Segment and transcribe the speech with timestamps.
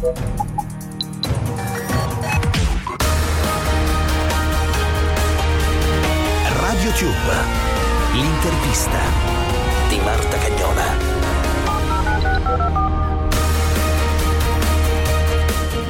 [0.00, 0.12] Radio
[6.92, 7.34] Tube,
[8.12, 9.00] l'intervista
[9.88, 10.84] di Marta Cagnola.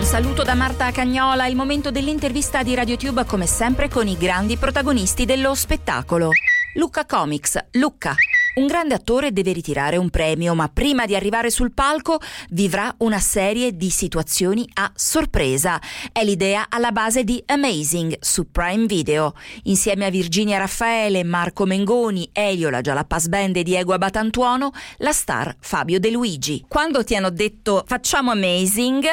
[0.00, 5.26] Saluto da Marta Cagnola, il momento dell'intervista di RadioTube come sempre con i grandi protagonisti
[5.26, 6.30] dello spettacolo.
[6.76, 8.14] Lucca Comics, Lucca.
[8.58, 12.18] Un grande attore deve ritirare un premio, ma prima di arrivare sul palco
[12.50, 15.80] vivrà una serie di situazioni a sorpresa.
[16.10, 19.34] È l'idea alla base di Amazing su Prime Video.
[19.64, 25.54] Insieme a Virginia Raffaele, Marco Mengoni, Elio, la Jalapas Band e Diego Abatantuono, la star
[25.60, 26.64] Fabio De Luigi.
[26.66, 29.06] Quando ti hanno detto facciamo Amazing,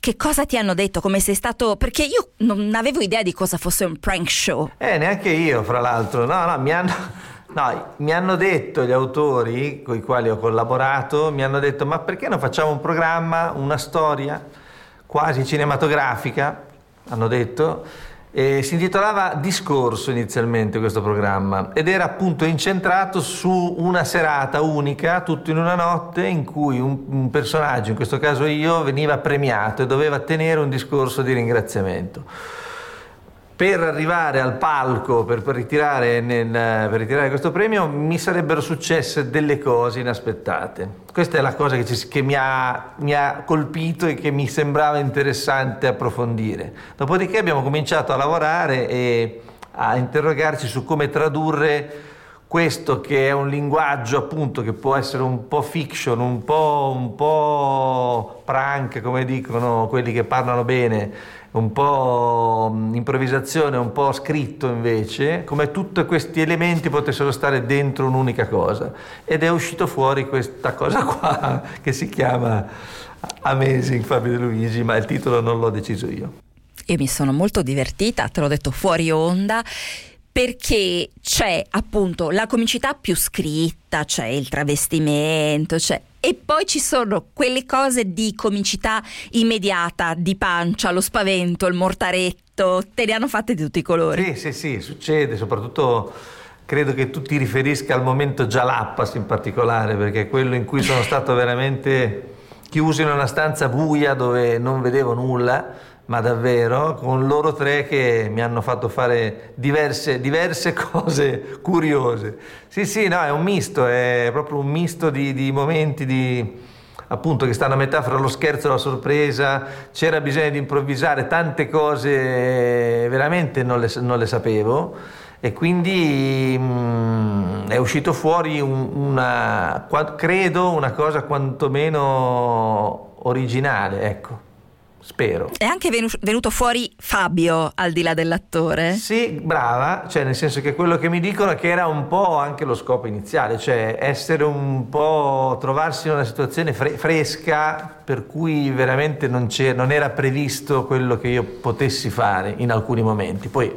[0.00, 1.02] che cosa ti hanno detto?
[1.02, 1.76] Come sei stato.
[1.76, 4.70] Perché io non avevo idea di cosa fosse un prank show.
[4.78, 6.24] Eh, neanche io, fra l'altro.
[6.24, 7.28] No, no, mi hanno.
[7.52, 11.98] No, mi hanno detto gli autori con i quali ho collaborato, mi hanno detto ma
[11.98, 14.40] perché non facciamo un programma, una storia
[15.04, 16.62] quasi cinematografica,
[17.08, 17.84] hanno detto,
[18.30, 25.22] e si intitolava Discorso inizialmente questo programma ed era appunto incentrato su una serata unica,
[25.22, 29.82] tutto in una notte, in cui un, un personaggio, in questo caso io, veniva premiato
[29.82, 32.22] e doveva tenere un discorso di ringraziamento
[33.60, 39.28] per arrivare al palco per, per, ritirare nel, per, ritirare questo premio mi sarebbero successe
[39.28, 40.88] delle cose inaspettate.
[41.12, 44.48] Questa è la cosa che, ci, che mi, ha, mi, ha, colpito e che mi
[44.48, 46.72] sembrava interessante approfondire.
[46.96, 51.92] Dopodiché abbiamo cominciato a lavorare e a interrogarci su come tradurre
[52.50, 57.14] questo che è un linguaggio appunto che può essere un po' fiction, un po', un
[57.14, 61.12] po prank come dicono quelli che parlano bene
[61.52, 68.48] un po' improvvisazione, un po' scritto invece, come tutti questi elementi potessero stare dentro un'unica
[68.48, 68.92] cosa.
[69.24, 72.66] Ed è uscito fuori questa cosa qua che si chiama
[73.42, 76.32] Amazing Fabio De Luigi, ma il titolo non l'ho deciso io.
[76.86, 79.62] Io mi sono molto divertita, te l'ho detto fuori onda
[80.32, 87.28] perché c'è appunto la comicità più scritta, c'è il travestimento, c'è e poi ci sono
[87.32, 93.54] quelle cose di comicità immediata, di pancia, lo spavento, il mortaretto, te ne hanno fatte
[93.54, 94.22] di tutti i colori.
[94.22, 96.12] Sì, sì, sì, succede, soprattutto
[96.66, 100.82] credo che tu ti riferisca al momento Jalappas in particolare, perché è quello in cui
[100.82, 102.29] sono stato veramente
[102.70, 108.28] chiuso in una stanza buia dove non vedevo nulla ma davvero, con loro tre che
[108.32, 112.36] mi hanno fatto fare diverse, diverse cose curiose.
[112.66, 116.60] Sì, sì, no, è un misto, è proprio un misto di, di momenti di,
[117.06, 121.28] appunto che stanno a metà fra lo scherzo e la sorpresa, c'era bisogno di improvvisare
[121.28, 124.96] tante cose, veramente non le, non le sapevo
[125.40, 129.86] e quindi mh, mm, è uscito fuori un, una,
[130.16, 134.48] credo, una cosa quantomeno originale, ecco.
[135.02, 135.50] Spero.
[135.56, 135.88] È anche
[136.20, 138.92] venuto fuori Fabio al di là dell'attore?
[138.92, 142.36] Sì, brava, cioè nel senso che quello che mi dicono è che era un po'
[142.36, 148.26] anche lo scopo iniziale, cioè essere un po' trovarsi in una situazione fre- fresca per
[148.26, 153.48] cui veramente non, non era previsto quello che io potessi fare in alcuni momenti.
[153.48, 153.74] Poi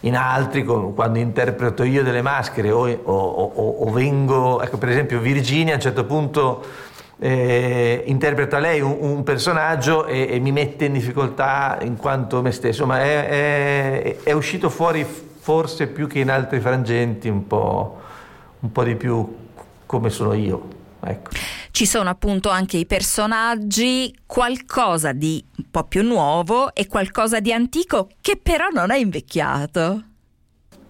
[0.00, 5.20] in altri, quando interpreto io delle maschere o, o, o, o vengo, ecco per esempio
[5.20, 6.64] Virginia a un certo punto
[7.18, 12.50] eh, interpreta lei un, un personaggio e, e, mi mette in difficoltà in quanto me
[12.50, 18.00] stesso, ma è, è, è uscito fuori forse più che in altri frangenti un po',
[18.60, 19.36] un po di più
[19.84, 20.78] come sono io.
[21.02, 21.30] Ecco.
[21.70, 28.08] Ci sono appunto anche i personaggi, qualcosa di po' più nuovo e qualcosa di antico
[28.20, 30.04] che però non è invecchiato.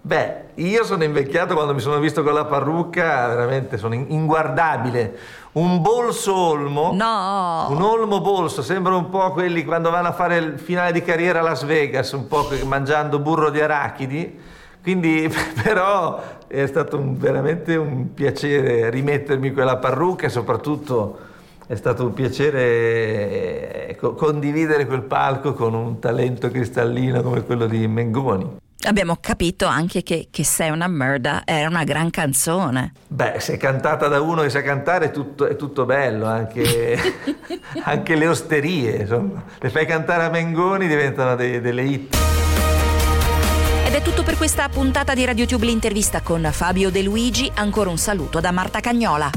[0.03, 5.15] Beh, io sono invecchiato quando mi sono visto con la parrucca, veramente sono inguardabile.
[5.53, 6.91] Un bolso olmo.
[6.93, 7.67] No!
[7.69, 11.39] Un olmo bolso, sembra un po' quelli quando vanno a fare il finale di carriera
[11.39, 14.39] a Las Vegas, un po' mangiando burro di arachidi.
[14.81, 15.31] Quindi,
[15.61, 21.29] però, è stato un, veramente un piacere rimettermi quella parrucca e soprattutto
[21.67, 27.87] è stato un piacere eh, condividere quel palco con un talento cristallino come quello di
[27.87, 28.59] Mengoni.
[28.83, 32.93] Abbiamo capito anche che, che Sei una merda era una gran canzone.
[33.07, 36.97] Beh, se è cantata da uno che sa cantare è tutto, è tutto bello, anche,
[37.83, 39.43] anche, le osterie, insomma.
[39.59, 42.17] Le fai cantare a Mengoni diventano dei, delle hit.
[43.85, 47.51] Ed è tutto per questa puntata di RadioTube l'intervista con Fabio De Luigi.
[47.53, 49.29] Ancora un saluto da Marta Cagnola.